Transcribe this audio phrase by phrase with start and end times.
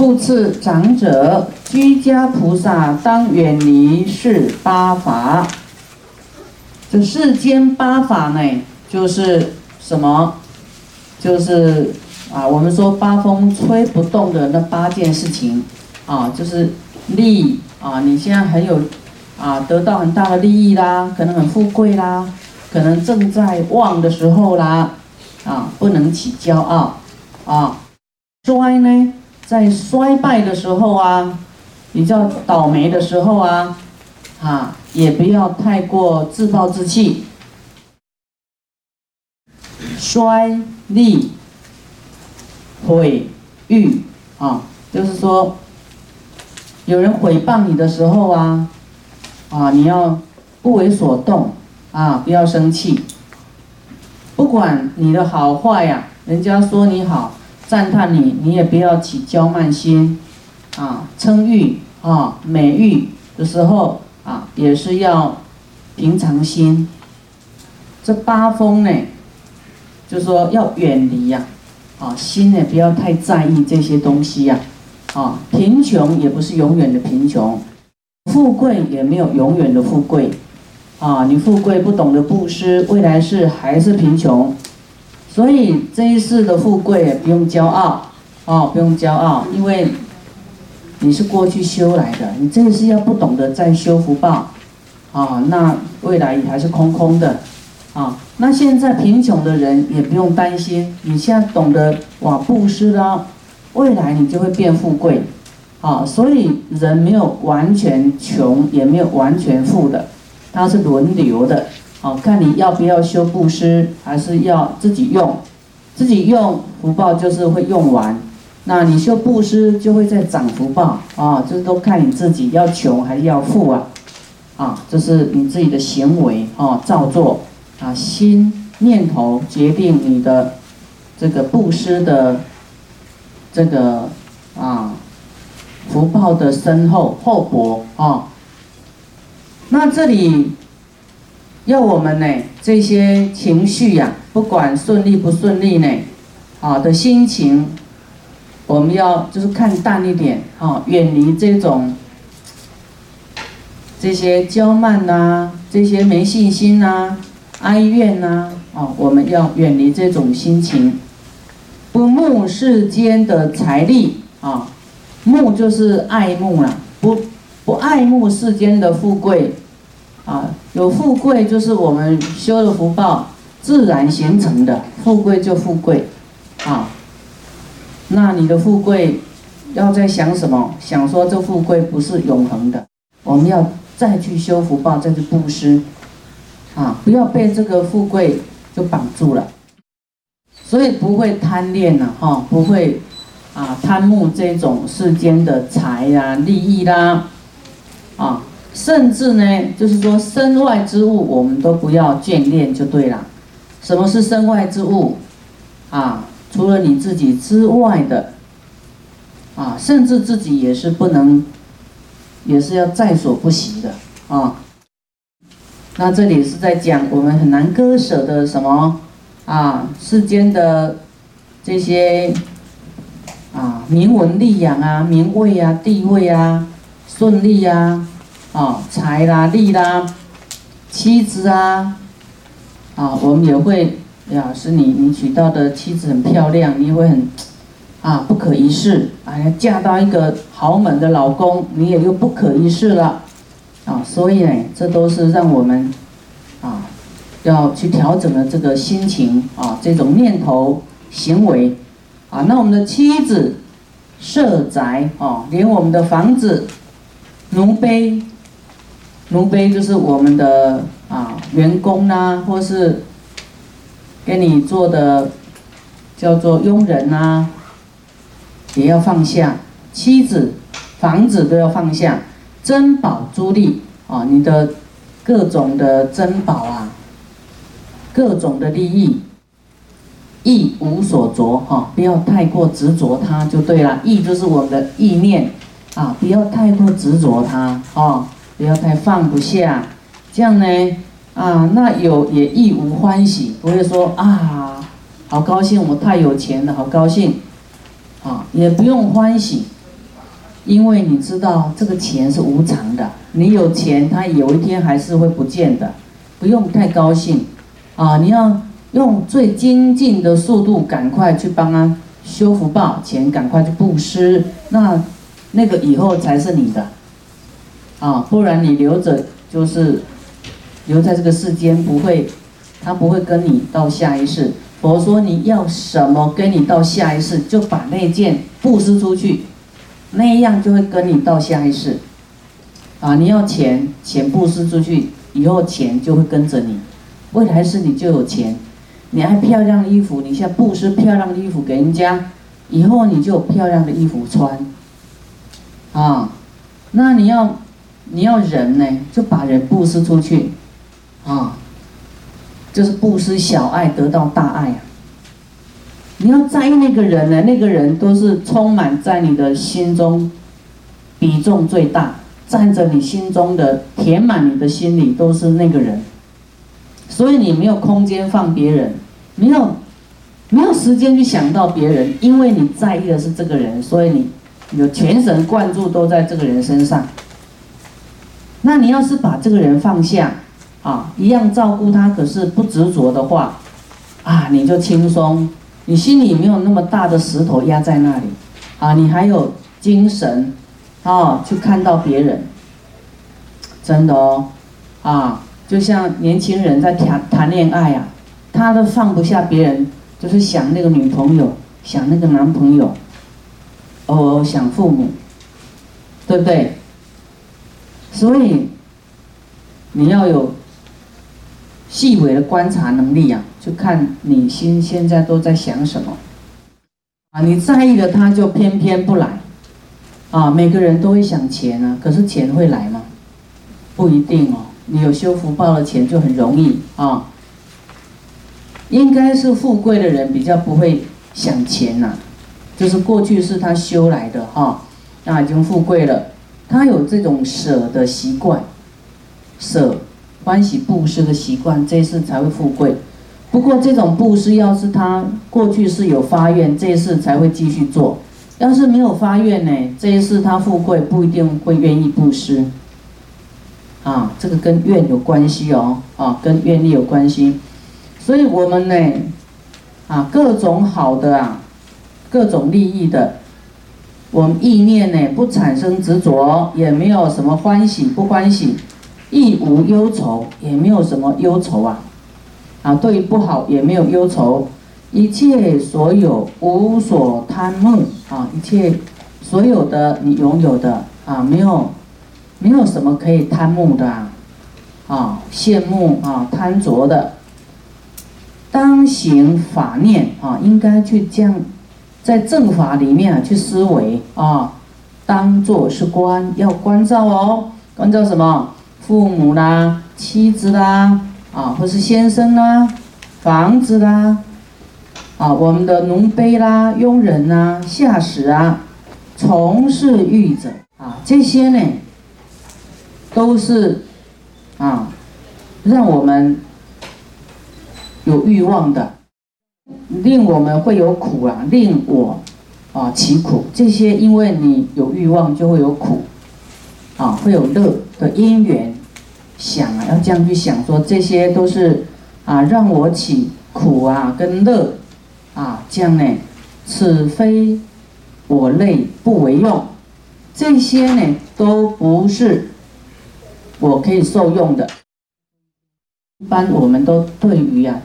[0.00, 5.46] 复次，长者居家菩萨当远离是八法。
[6.90, 10.32] 这世间八法呢，就是什么？
[11.20, 11.90] 就是
[12.32, 15.62] 啊，我们说八风吹不动的那八件事情
[16.06, 16.70] 啊，就是
[17.08, 18.80] 利啊，你现在很有
[19.38, 22.26] 啊，得到很大的利益啦，可能很富贵啦，
[22.72, 24.92] 可能正在旺的时候啦，
[25.44, 26.96] 啊，不能起骄傲
[27.44, 27.76] 啊。
[28.44, 29.12] 衰呢，
[29.50, 31.36] 在衰败的时候啊，
[31.92, 33.76] 比较倒霉的时候啊，
[34.40, 37.24] 啊，也不要太过自暴自弃。
[39.98, 41.32] 衰利
[42.86, 43.26] 毁
[43.66, 44.02] 誉
[44.38, 45.56] 啊，就是说，
[46.84, 48.68] 有人毁谤你的时候啊，
[49.50, 50.16] 啊，你要
[50.62, 51.56] 不为所动
[51.90, 53.04] 啊，不要生气。
[54.36, 57.32] 不管你的好坏呀，人家说你好。
[57.70, 60.18] 赞叹你，你也不要起骄慢心，
[60.76, 65.36] 啊，称誉啊，美誉的时候啊，也是要
[65.94, 66.88] 平常心。
[68.02, 68.90] 这八风呢，
[70.08, 71.46] 就说要远离呀，
[72.00, 74.58] 啊，心呢不要太在意这些东西呀，
[75.14, 77.56] 啊，贫穷也不是永远的贫穷，
[78.32, 80.32] 富贵也没有永远的富贵，
[80.98, 84.52] 啊，你富贵不懂得布施，未来是还是贫穷。
[85.32, 88.02] 所以这一世的富贵也不用骄傲，
[88.46, 89.86] 哦，不用骄傲，因为
[90.98, 94.50] 你是过去修来的，你这一世要不懂得再修福报，
[95.12, 97.38] 啊，那未来也还是空空的，
[97.94, 103.24] 啊，那现在贫穷的人也不用担心，你现在懂得哇布施啦，
[103.74, 105.22] 未来你就会变富贵，
[105.80, 110.06] 啊，所以人没有完全穷，也没有完全富的，
[110.52, 111.66] 它是轮流的。
[112.00, 115.36] 好看你要不要修布施，还是要自己用？
[115.94, 118.18] 自己用福报就是会用完，
[118.64, 121.44] 那你修布施就会在涨福报啊！
[121.46, 123.86] 这都看你自己要穷还是要富啊！
[124.56, 127.40] 啊，这是你自己的行为啊，造作
[127.80, 130.54] 啊，心念头决定你的
[131.18, 132.40] 这个布施的
[133.52, 134.08] 这个
[134.58, 134.94] 啊
[135.90, 138.28] 福报的深厚厚薄啊。
[139.68, 140.52] 那这里。
[141.70, 142.26] 要我们呢，
[142.60, 145.88] 这些情绪呀，不管顺利不顺利呢，
[146.60, 147.64] 啊的心情，
[148.66, 151.94] 我们要就是看淡一点，啊，远离这种
[154.00, 157.16] 这些骄慢呐，这些没信心呐，
[157.60, 160.98] 哀怨呐，啊，我们要远离这种心情，
[161.92, 164.66] 不慕世间的财力，啊，
[165.22, 167.16] 慕就是爱慕了，不
[167.64, 169.54] 不爱慕世间的富贵。
[170.30, 173.26] 啊，有富贵就是我们修的福报
[173.60, 176.06] 自然形成的，富贵就富贵，
[176.64, 176.88] 啊，
[178.06, 179.18] 那你的富贵
[179.74, 180.72] 要在想什么？
[180.78, 182.86] 想说这富贵不是永恒的，
[183.24, 185.82] 我们要再去修福报，再去布施，
[186.76, 188.40] 啊，不要被这个富贵
[188.72, 189.48] 就绑住了，
[190.64, 193.00] 所以不会贪恋了哈，不会
[193.52, 197.26] 啊贪慕这种世间的财呀、利益啦，
[198.16, 198.42] 啊。
[198.72, 199.44] 甚至呢，
[199.78, 203.26] 就是说身外之物，我们都不要眷恋就对了。
[203.82, 205.16] 什么是身外之物？
[205.90, 208.32] 啊，除了你自己之外的，
[209.56, 211.44] 啊，甚至自己也是不能，
[212.44, 213.94] 也是要在所不惜的
[214.28, 214.56] 啊。
[215.96, 219.00] 那这里是在讲我们很难割舍的什么
[219.46, 219.88] 啊？
[220.00, 220.98] 世间的
[221.64, 222.32] 这些
[223.52, 226.68] 啊，名闻利养啊，名位啊，地位啊，
[227.08, 228.06] 顺利啊。
[228.52, 230.04] 啊，财啦、利啦、
[230.90, 231.96] 妻子啊，
[232.96, 233.98] 啊，我们也会
[234.30, 237.28] 呀，是你你娶到的妻子很漂亮，你会很
[238.02, 243.22] 啊不可一世，哎，嫁到一个豪门的老公，你也就不可一世了，
[243.84, 245.88] 啊，所以呢，这都是让我们
[246.60, 246.82] 啊
[247.44, 251.76] 要去调整的这个心情啊，这种念头行为
[252.30, 253.54] 啊，那我们的妻子、
[254.18, 256.66] 舍宅啊，连我们的房子、
[257.50, 258.24] 奴婢。
[259.30, 263.04] 奴婢就是我们的啊员工呐，或是
[264.24, 265.30] 给你做的
[266.16, 267.46] 叫做佣人呐，
[268.74, 269.56] 也要放下。
[269.92, 270.52] 妻子、
[270.98, 272.22] 房子都要放下。
[272.62, 274.70] 珍宝、珠粒啊，你的
[275.24, 276.90] 各种的珍宝啊，
[278.12, 279.20] 各种的利益，
[280.42, 284.00] 意无所着哈，不要太过执着它就对了。
[284.04, 285.52] 意就是我们的意念
[285.94, 288.28] 啊，不要太过执着它啊。
[288.60, 289.82] 不要太放不下，
[290.34, 290.66] 这样呢，
[291.32, 294.86] 啊，那有也亦无欢喜，不会说啊，
[295.28, 297.36] 好高兴，我太有钱了，好高兴，
[298.22, 299.64] 啊，也不用欢喜，
[300.66, 305.94] 因为你知道这个钱是无常的，你有钱，它有一天还是会不见的，
[306.38, 307.46] 不用太高兴，
[307.96, 308.60] 啊，你要
[308.92, 315.02] 用最精进的速度，赶快去帮他修福报，钱赶快去布施，那
[315.52, 316.86] 那个以后才是你的，
[318.00, 320.02] 啊，不然你留着就是
[320.86, 322.28] 留在这个世间，不会，
[322.82, 324.52] 他不会跟你到下一世。
[324.80, 329.42] 佛说你要什么，跟你到下一世就把那件布施出去，
[330.12, 331.98] 那样就会跟你到下一世。
[333.00, 336.78] 啊，你要钱，钱布施出去，以后钱就会跟着你，
[337.32, 338.56] 未来世你就有钱。
[339.10, 342.30] 你爱漂亮的衣服，你现在布施漂亮的衣服给人家，
[342.70, 344.66] 以后你就有漂亮的衣服穿。
[345.92, 346.30] 啊，
[346.92, 347.58] 那你要
[348.12, 350.50] 你要人呢，就把人布施出去，
[351.24, 351.56] 啊。
[352.72, 354.76] 就是布施小爱得到大爱啊！
[356.18, 360.30] 你要在意那个人呢，那个人都是充满在你的心中，
[361.18, 362.14] 比重最大，
[362.46, 366.00] 占着你心中的，填满你的心里都是那个人。
[367.08, 368.94] 所以你没有空间放别人，
[369.34, 369.74] 没有
[370.50, 374.30] 没有时间去想到别人，因为你在意的是这个人，所以你
[374.78, 377.04] 有全神贯注都在这个人身上。
[378.70, 380.30] 那你要是把这个人放下。
[380.82, 383.58] 啊，一样照顾他，可是不执着的话，
[384.22, 385.46] 啊，你就轻松，
[385.84, 388.22] 你心里没有那么大的石头压在那里，
[388.78, 390.54] 啊，你还有精神，
[391.02, 392.46] 啊，去看到别人，
[393.84, 394.46] 真的哦，
[395.02, 398.08] 啊，就像年轻人在谈谈恋爱啊，
[398.50, 399.86] 他都放不下别人，
[400.18, 401.52] 就是想那个女朋友，
[401.84, 402.94] 想那个男朋友，
[404.06, 405.10] 偶尔想父母，
[406.26, 406.79] 对不对？
[408.12, 408.68] 所以
[409.92, 410.54] 你要有。
[411.92, 416.16] 细微的观察能力啊，就看你心现在都在想什么，
[417.32, 419.40] 啊，你在意的他就偏偏不来，
[420.30, 423.02] 啊，每个人都会想钱啊，可是钱会来吗？
[423.96, 427.26] 不一定哦，你有修福报的钱就很容易啊。
[428.90, 431.02] 应该是富贵的人比较不会
[431.34, 432.12] 想钱呐，
[432.78, 434.82] 就是过去是他修来的哈，
[435.24, 436.26] 那已经富贵了，
[436.70, 438.62] 他有这种舍的习惯，
[439.58, 439.96] 舍。
[440.42, 442.96] 欢喜布施的习惯，这一世才会富贵。
[443.50, 448.16] 不过这种布施，要是他过去是有发愿，这一世才会继续做；
[448.58, 452.64] 要是没有发愿呢，这一世他富贵不一定会愿意布施。
[454.02, 457.60] 啊，这个跟愿有关系哦，啊，跟愿力有关系。
[458.18, 458.94] 所以我们呢，
[460.08, 461.60] 啊，各种好的啊，
[462.30, 463.39] 各种利益的，
[464.30, 468.76] 我们意念呢不产生执着，也没有什么欢喜不欢喜。
[469.32, 472.00] 亦无忧愁，也没有什么忧愁啊，
[472.82, 474.66] 啊，对于不好也没有忧愁，
[475.12, 478.92] 一切所有无所贪慕啊，一切
[479.40, 481.90] 所有的你拥有的啊，没有
[482.58, 484.32] 没有什么可以贪慕的啊，
[485.06, 487.34] 啊，羡慕啊，贪着的，
[488.72, 491.54] 当行法念啊，应该去这样，
[492.22, 494.72] 在正法里面啊去思维啊，
[495.24, 498.74] 当做是观，要关照哦，关照什么？
[499.00, 501.20] 父母啦，妻子啦，
[501.52, 502.86] 啊，或是先生啦，
[503.40, 504.38] 房子啦，
[505.38, 508.80] 啊，我们的奴婢啦、佣人呐、下士啊，
[509.36, 510.68] 从事欲者
[510.98, 511.80] 啊，这些呢，
[513.34, 514.04] 都是
[514.78, 515.08] 啊，
[515.82, 516.60] 让我们
[518.24, 519.14] 有欲望的，
[520.10, 522.40] 令我们会有苦啊，令我
[522.92, 523.64] 啊起苦。
[523.72, 526.22] 这些因为你有欲望，就会有苦，
[527.16, 528.94] 啊，会有乐的因缘。
[529.56, 532.06] 想啊，要这样去想，说这些都是
[532.46, 534.94] 啊，让我起苦啊，跟乐
[535.54, 536.24] 啊，这样呢，
[536.86, 537.78] 此非
[538.46, 539.84] 我类不为用，
[540.54, 542.70] 这些呢都不是
[543.78, 544.88] 我可以受用的。
[546.38, 548.00] 一般我们都对于啊，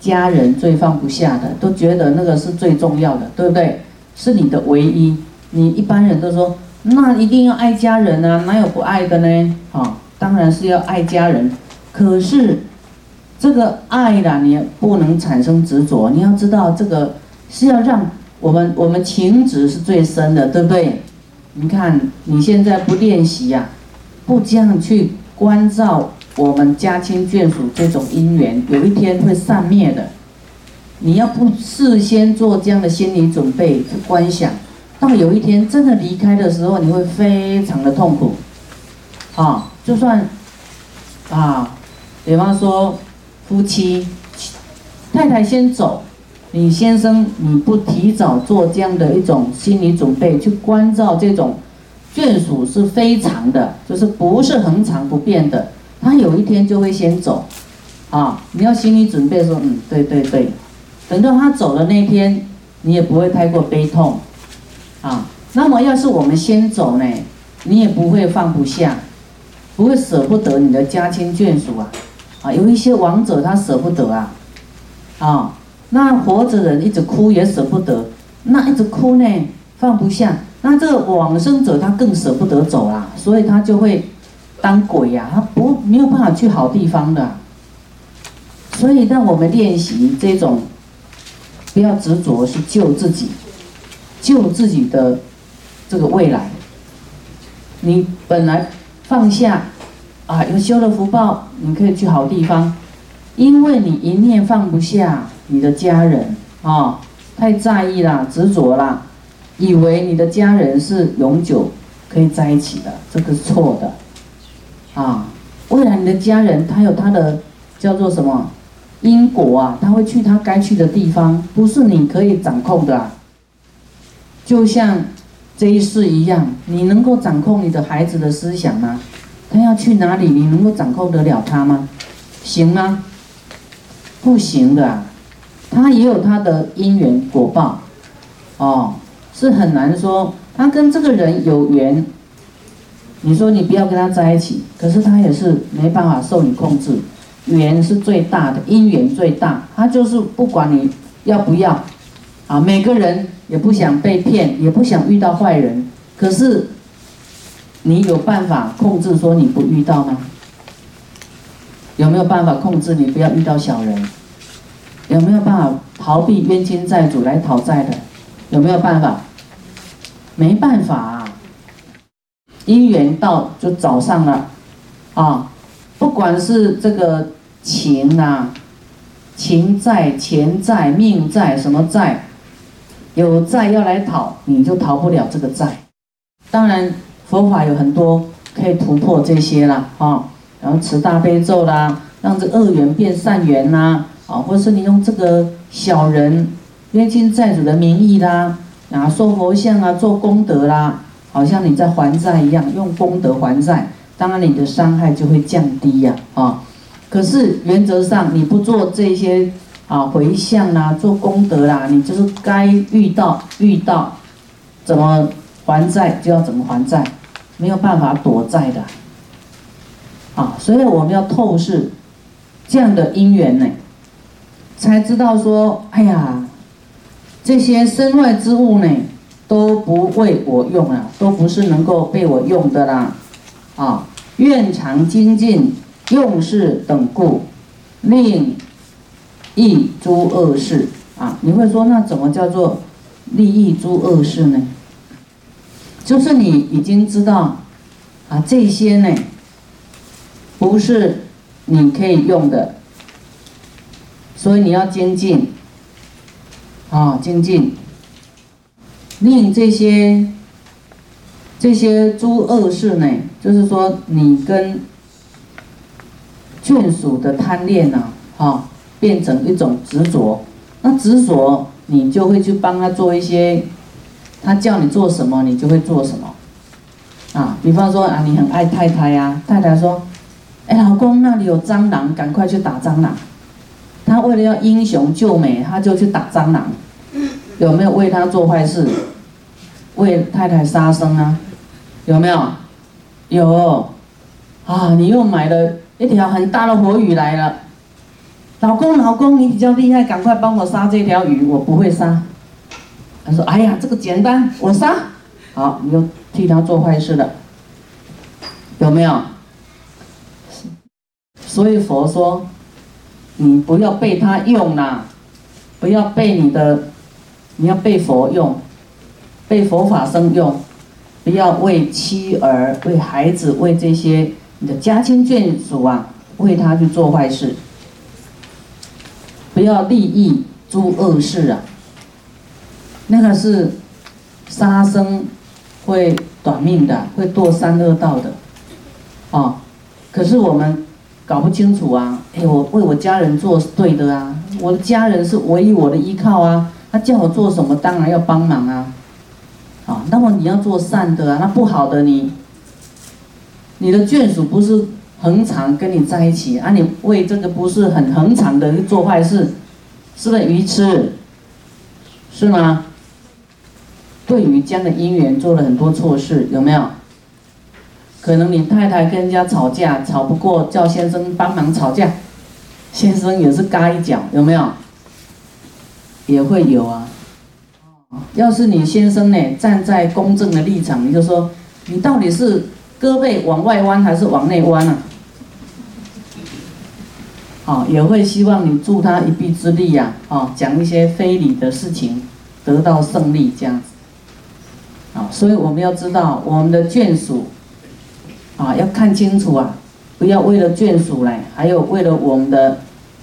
[0.00, 3.82] 家人最放不下的，都觉得那个是最重要的，对不对？
[4.16, 5.16] 是你的唯一。
[5.50, 9.56] 你一般人都说，那一定要爱家人啊，哪有不爱的呢？
[9.72, 9.98] 啊。
[10.18, 11.50] 当然是要爱家人，
[11.92, 12.58] 可是
[13.38, 16.10] 这个爱啦，你不能产生执着。
[16.10, 17.14] 你要知道，这个
[17.48, 21.00] 是要让我们我们情执是最深的，对不对？
[21.54, 23.70] 你看你现在不练习呀，
[24.26, 30.08] 不这样去关照我们家亲眷属这种因缘，有一天会散灭的。
[31.00, 34.50] 你要不事先做这样的心理准备去观想，
[34.98, 38.34] 到有一天真的离开的时候，你会非常的痛苦，
[39.34, 39.66] 啊。
[39.82, 40.28] 就算，
[41.30, 41.74] 啊，
[42.24, 42.98] 比方说
[43.48, 44.06] 夫妻，
[45.12, 46.02] 太太先走，
[46.52, 51.56] 你先生你不提早做这样的一种心理准备，去关照这种
[52.14, 55.68] 眷属是非常的，就是不是恒常不变的，
[56.00, 57.44] 他有一天就会先走，
[58.10, 60.48] 啊，你要心理准备说，嗯，对对对，
[61.08, 62.46] 等到他走的那天，
[62.82, 64.18] 你也不会太过悲痛，
[65.02, 67.04] 啊，那么要是我们先走呢，
[67.64, 68.96] 你也不会放不下，
[69.76, 71.90] 不会舍不得你的家亲眷属啊，
[72.42, 74.32] 啊，有一些亡者他舍不得啊，
[75.18, 75.52] 啊，
[75.90, 78.06] 那活着人一直哭也舍不得，
[78.44, 79.24] 那一直哭呢？
[79.78, 84.04] 放不下，那这个往生者他更舍不得走啦，所以他就会
[84.62, 87.36] 当鬼呀，他不没有办法去好地方的。
[88.76, 90.62] 所以让我们练习这种，
[91.74, 93.28] 不要执着，是救自己，
[94.22, 95.18] 救自己的
[95.88, 96.50] 这个未来。
[97.80, 98.70] 你本来
[99.04, 99.64] 放下
[100.26, 102.74] 啊，有修了福报，你可以去好地方，
[103.36, 107.00] 因为你一念放不下你的家人啊，
[107.36, 109.02] 太在意啦，执着啦。
[109.58, 111.70] 以为你的家人是永久
[112.08, 113.92] 可以在一起的，这个是错的，
[114.94, 115.26] 啊，
[115.68, 117.38] 未来你的家人他有他的
[117.78, 118.50] 叫做什么
[119.02, 123.12] 因果啊，他会去他该去的地方，不是你可以掌控的啊。
[124.44, 125.04] 就像
[125.56, 129.00] 这一世一样，你能够掌控你的孩子的思想吗？
[129.52, 131.88] 他要去哪里，你能够掌控得了他吗？
[132.42, 133.04] 行吗？
[134.22, 135.02] 不行的，
[135.70, 137.80] 他也有他的因缘果报，
[138.58, 138.94] 哦。
[139.32, 142.04] 是很难说，他跟这个人有缘，
[143.22, 146.98] 你说你不要跟他在一起，可是他也是没办法受你控制，
[147.46, 150.90] 缘是最大的，因缘最大，他就是不管你
[151.24, 151.84] 要不要，
[152.46, 155.86] 啊，每个人也不想被骗，也不想遇到坏人，
[156.16, 156.70] 可是
[157.82, 160.16] 你有办法控制说你不遇到吗？
[161.96, 164.08] 有没有办法控制你不要遇到小人？
[165.08, 167.90] 有没有办法逃避冤亲债主来讨债的？
[168.48, 169.20] 有没有办法？
[170.36, 171.19] 没办法，啊，
[172.70, 174.46] 姻缘到就找上了，
[175.14, 175.50] 啊，
[175.98, 177.26] 不管是这个
[177.64, 178.50] 情啊，
[179.34, 182.26] 情债、钱债、命债，什么债，
[183.14, 185.78] 有债要来讨，你就逃不了这个债。
[186.52, 186.94] 当然，
[187.26, 188.24] 佛法有很多
[188.54, 190.22] 可以突破这些啦，啊，
[190.62, 196.52] 然后持大悲咒啦，让这恶缘变善缘啦，啊，或是你用这个小人
[196.92, 198.56] 冤亲债主的名义啦。
[198.92, 201.00] 啊，塑佛像啊，做功德啦，
[201.32, 206.62] 好像你在还债一样，用功德还债，当然你的伤害就会降低呀，啊。
[207.08, 209.52] 可是原则上你不做这些
[209.88, 214.16] 啊回向啦，做功德啦，你就是该遇到遇到
[214.84, 215.28] 怎么
[215.66, 217.04] 还债就要怎么还债，
[217.56, 218.82] 没有办法躲债的，
[220.34, 221.90] 啊，所以我们要透视
[222.68, 223.66] 这样的因缘呢，
[224.76, 226.44] 才知道说，哎呀。
[227.42, 228.86] 这些身外之物呢，
[229.50, 233.16] 都不为我用啊，都不是能够被我用的啦，
[233.74, 235.74] 啊，愿常精进，
[236.10, 237.40] 用事等故，
[238.02, 238.54] 令
[239.56, 240.88] 益诸恶事
[241.18, 241.36] 啊。
[241.40, 242.82] 你会说，那怎么叫做
[243.32, 244.68] 利益诸恶事呢？
[246.04, 247.56] 就是你已经知道
[248.28, 249.12] 啊，这些呢，
[250.60, 251.24] 不是
[251.64, 252.76] 你可以用的，
[254.36, 255.52] 所以你要精进。
[256.90, 257.76] 啊，精进，
[259.20, 260.26] 令这些
[261.58, 263.06] 这些诸恶事呢，
[263.42, 264.80] 就是说你跟
[266.64, 268.04] 眷属的贪恋呐，
[268.38, 268.64] 啊，
[268.98, 270.42] 变成一种执着，
[270.82, 273.62] 那执着你就会去帮他做一些，
[274.42, 276.34] 他叫你做什么，你就会做什么，
[277.34, 280.02] 啊，比方说啊，你很爱太太呀，太太说，
[280.66, 283.14] 哎，老公那里有蟑螂，赶快去打蟑螂。
[284.06, 286.72] 他为了要英雄救美，他就去打蟑螂。
[287.60, 288.88] 有没有为他做坏事？
[289.96, 291.38] 为太太杀生啊？
[292.06, 292.42] 有没有？
[293.28, 293.90] 有。
[294.66, 297.56] 啊，你又买了一条很大的活鱼来了。
[298.60, 302.22] 老公，老公，你比较厉害，赶快帮我杀这条鱼，我不会杀。
[303.24, 304.94] 他说：“哎呀，这个简单，我杀。”
[305.52, 306.02] 好，你又
[306.32, 307.30] 替他做坏事了。
[308.78, 309.20] 有没有？
[311.46, 312.46] 所以佛说。
[313.42, 315.06] 你不要被他用啦，
[315.78, 316.78] 不要被你的，
[317.60, 318.58] 你要被佛用，
[319.46, 320.60] 被佛法生用，
[321.22, 327.54] 不要为妻儿、为孩子、为这些你的家亲眷属啊，为他去做坏事，
[329.52, 331.60] 不要利益诸恶事啊，
[333.08, 333.72] 那个是
[334.48, 335.26] 杀生
[335.86, 338.32] 会短命的，会堕三恶道的，
[339.30, 339.56] 啊，
[340.10, 340.86] 可是我们。
[341.26, 342.20] 搞不清楚啊！
[342.34, 346.72] 哎，我为我家人做是对的啊，我的家人是唯一我的依靠啊。
[346.90, 348.92] 他叫我做什么，当然要帮忙啊。
[349.86, 352.32] 啊，那么你要做善的啊，那不好的你，
[353.78, 354.84] 你的眷属不是
[355.20, 359.54] 恒常跟你在一起啊，你为这个不是很恒常的做坏事，
[360.16, 361.12] 是不是愚痴？
[362.32, 362.86] 是吗？
[364.26, 366.82] 对于这样的姻缘做了很多错事，有没有？
[368.20, 372.12] 可能你太太跟人家吵架，吵不过，叫先生帮忙吵架，
[372.92, 374.68] 先生也是嘎一脚，有没有？
[376.30, 377.08] 也会有啊。
[378.34, 381.50] 要是你先生呢，站在公正的立场，你就说，
[381.86, 382.66] 你到底是
[383.00, 384.98] 胳膊往外弯还是往内弯啊？
[387.64, 392.22] 好，也会希望你助他一臂之力呀，啊，讲一些非礼的事情，
[392.64, 395.18] 得到胜利这样子。
[395.18, 397.46] 啊，所以我们要知道我们的眷属，
[398.56, 399.76] 啊，要看清楚啊，
[400.18, 402.78] 不要为了眷属来，还有为了我们的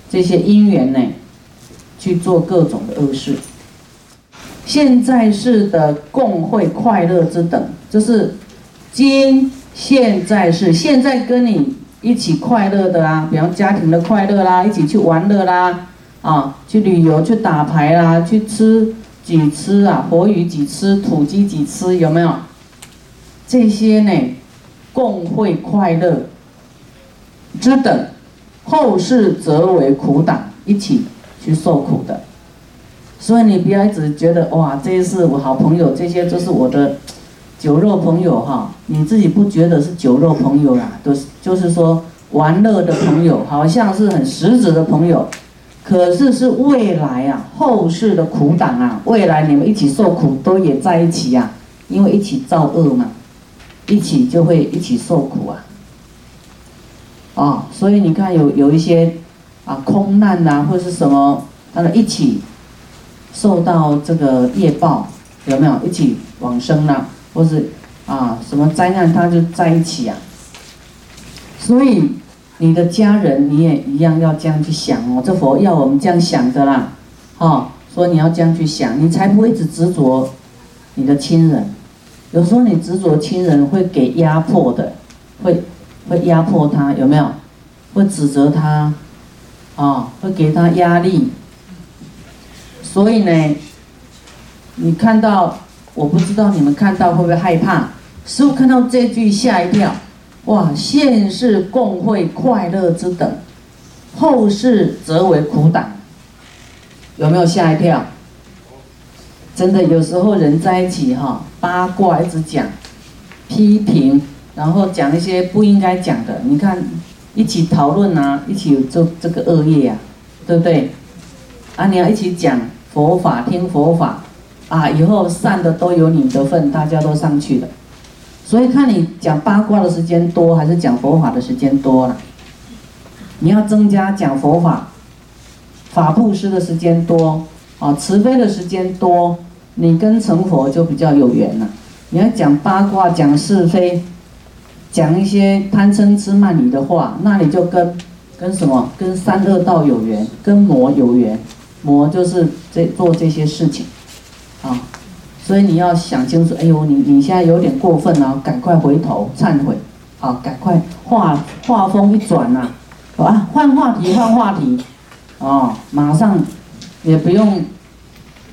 [0.10, 1.00] 这些姻缘呢，
[2.08, 3.36] 去做各种的恶事。
[4.66, 8.36] 现在世的共会快乐之等，就是
[8.94, 15.88] 今现在是现在跟你一起快乐的啦，比方家庭的快乐啦，一起去玩乐啦，
[16.22, 22.32] 啊，去旅游去打牌啦，去吃几吃啊，活鱼几吃，土鸡几吃，有没有？
[23.48, 24.12] 这些呢，
[24.94, 26.24] 共会快乐
[27.60, 28.08] 之等，
[28.66, 31.04] 后世则为苦党，一起
[31.48, 32.22] 去受苦的。
[33.20, 36.98] 所以你不要一直觉得哇，这些是我好朋友，这些都是我的
[37.58, 38.72] 酒肉朋友哈。
[38.88, 45.28] 你自己不觉得是酒肉朋友啦，都是就是说玩乐的朋友，好像是很实质的朋友，
[45.84, 51.52] 可是是未来啊，后世的苦党啊，未来你们一起受苦都也在一起呀，
[51.88, 53.08] 因为一起造恶嘛，
[53.88, 55.66] 一起就会一起受苦啊。
[57.34, 59.14] 啊，所以你看有有一些
[59.68, 61.46] 啊空难呐，或者是什么，
[61.76, 62.42] 他们一起。
[63.34, 65.08] 受到这个业报，
[65.46, 67.06] 有没有一起往生了，
[67.36, 67.70] 或是
[68.08, 70.18] 啊什么灾难，他就在一起啊。
[71.60, 72.14] 所以
[72.58, 76.94] 你的家人你也一样要这样去想哦，这佛要我们这样想的啦，
[77.38, 80.28] 哈，说你要这样去想，你才不会只执着
[80.96, 81.72] 你的亲人。
[82.32, 84.94] 有时候你执着亲人会给压迫的，
[85.44, 85.64] 会
[86.10, 87.30] 会压迫他，有没有？
[87.94, 88.92] 会指责他，
[89.78, 91.30] 啊，会给他压力。
[92.84, 93.56] 所以呢，
[94.76, 95.60] 你看到，
[95.94, 97.90] 我不知道你们看到会不会害怕？
[98.26, 99.96] 师傅看到这句吓一跳，
[100.46, 100.74] 哇！
[100.76, 103.38] 现世共会快乐之等，
[104.18, 105.94] 后世则为苦党，
[107.16, 108.06] 有没有吓一跳？
[109.56, 112.66] 真的，有时候人在一起哈，八卦一直讲，
[113.48, 114.22] 批评，
[114.56, 116.42] 然后讲一些不应该讲的。
[116.44, 116.84] 你看，
[117.38, 119.96] 一起讨论啊，一起做这个恶业呀，
[120.48, 120.92] 对不对？
[121.76, 122.60] 啊，你要一起讲。
[122.94, 124.24] 佛法听佛法，
[124.70, 127.68] 啊，以后善的都有你的份，大家都上去了。
[128.44, 132.18] 所以看你讲八卦的时间多，还是讲佛法的时间多了。
[133.38, 134.88] 你要增加讲佛法、
[135.92, 137.44] 法布施的时间多，
[137.78, 139.38] 啊，慈悲的时间多，
[139.76, 141.68] 你跟成佛就比较有缘了。
[142.10, 144.02] 你要讲八卦、讲是非、
[144.98, 147.96] 讲一些贪嗔痴慢疑的话，那你就跟
[148.36, 148.90] 跟什么？
[148.98, 151.38] 跟三恶道有缘，跟魔有缘。
[151.84, 153.86] 魔就是这做这些事情，
[154.64, 154.82] 啊，
[155.46, 156.56] 所以你要想清楚。
[156.60, 159.78] 哎呦，你你现在有点过分了，赶快回头忏悔，
[160.20, 162.68] 啊，赶快话话锋一转呐，
[163.18, 164.84] 啊，换话题换话题，
[165.38, 166.40] 啊，马上
[167.04, 167.64] 也不用，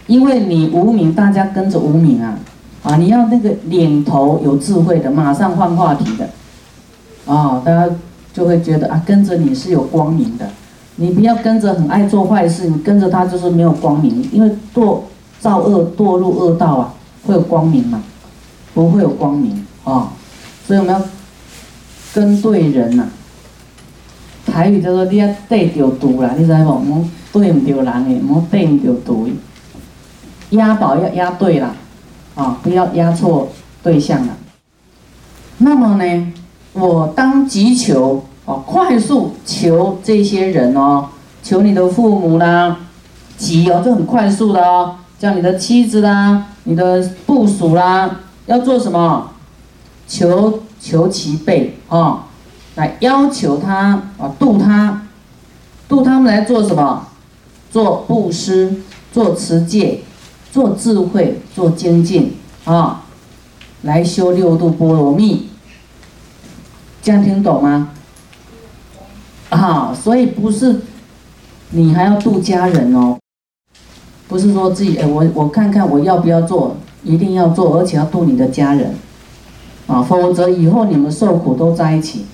[0.06, 2.38] 因为你无名，大家跟着无名啊，
[2.84, 6.28] 啊，你要那个领头有智慧的，马上换话题的，
[7.26, 7.92] 啊，大家
[8.32, 10.46] 就会觉得啊，跟着你是有光明的。
[10.96, 15.00] 你不要跟着很爱做坏事，你跟着他就是没有光明，因为堕
[15.40, 16.94] 造恶堕入恶道啊，
[17.26, 18.02] 会有光明吗？
[18.74, 20.12] 不会有光明啊，
[20.66, 21.02] 所以我们要
[22.12, 23.08] 跟对人呐。
[24.46, 26.78] 台语叫做你要对着毒啦，你知无？
[26.78, 29.26] 莫对唔着人诶，莫对唔着毒。
[30.50, 31.74] 押宝要押对啦，
[32.34, 33.48] 啊，不要压错
[33.82, 34.36] 对象了。
[35.58, 36.32] 那么呢，
[36.72, 38.24] 我当急求。
[38.46, 41.08] 哦，快速求这些人哦，
[41.42, 42.76] 求你的父母啦，
[43.38, 49.30] 急哦，这很快速的哦，叫你的妻子啦，你的部属啦，要做什么？
[50.06, 52.26] 求求其辈啊，
[52.74, 55.06] 来要求他啊，度他，
[55.88, 57.06] 度他们来做什么？
[57.72, 60.02] 做布施，做持戒，
[60.54, 63.02] 做智慧，做精进啊，
[63.82, 65.48] 来修六度波罗蜜，
[67.02, 67.90] 这样听懂吗？
[69.48, 70.80] 啊，所以不是
[71.70, 73.18] 你还要度家人哦，
[74.28, 78.94] 不是说自己哎，我我看看我要不要做，一定要做，而且要度你的家人，
[79.88, 82.26] 啊，否则以后你们受苦都在一起。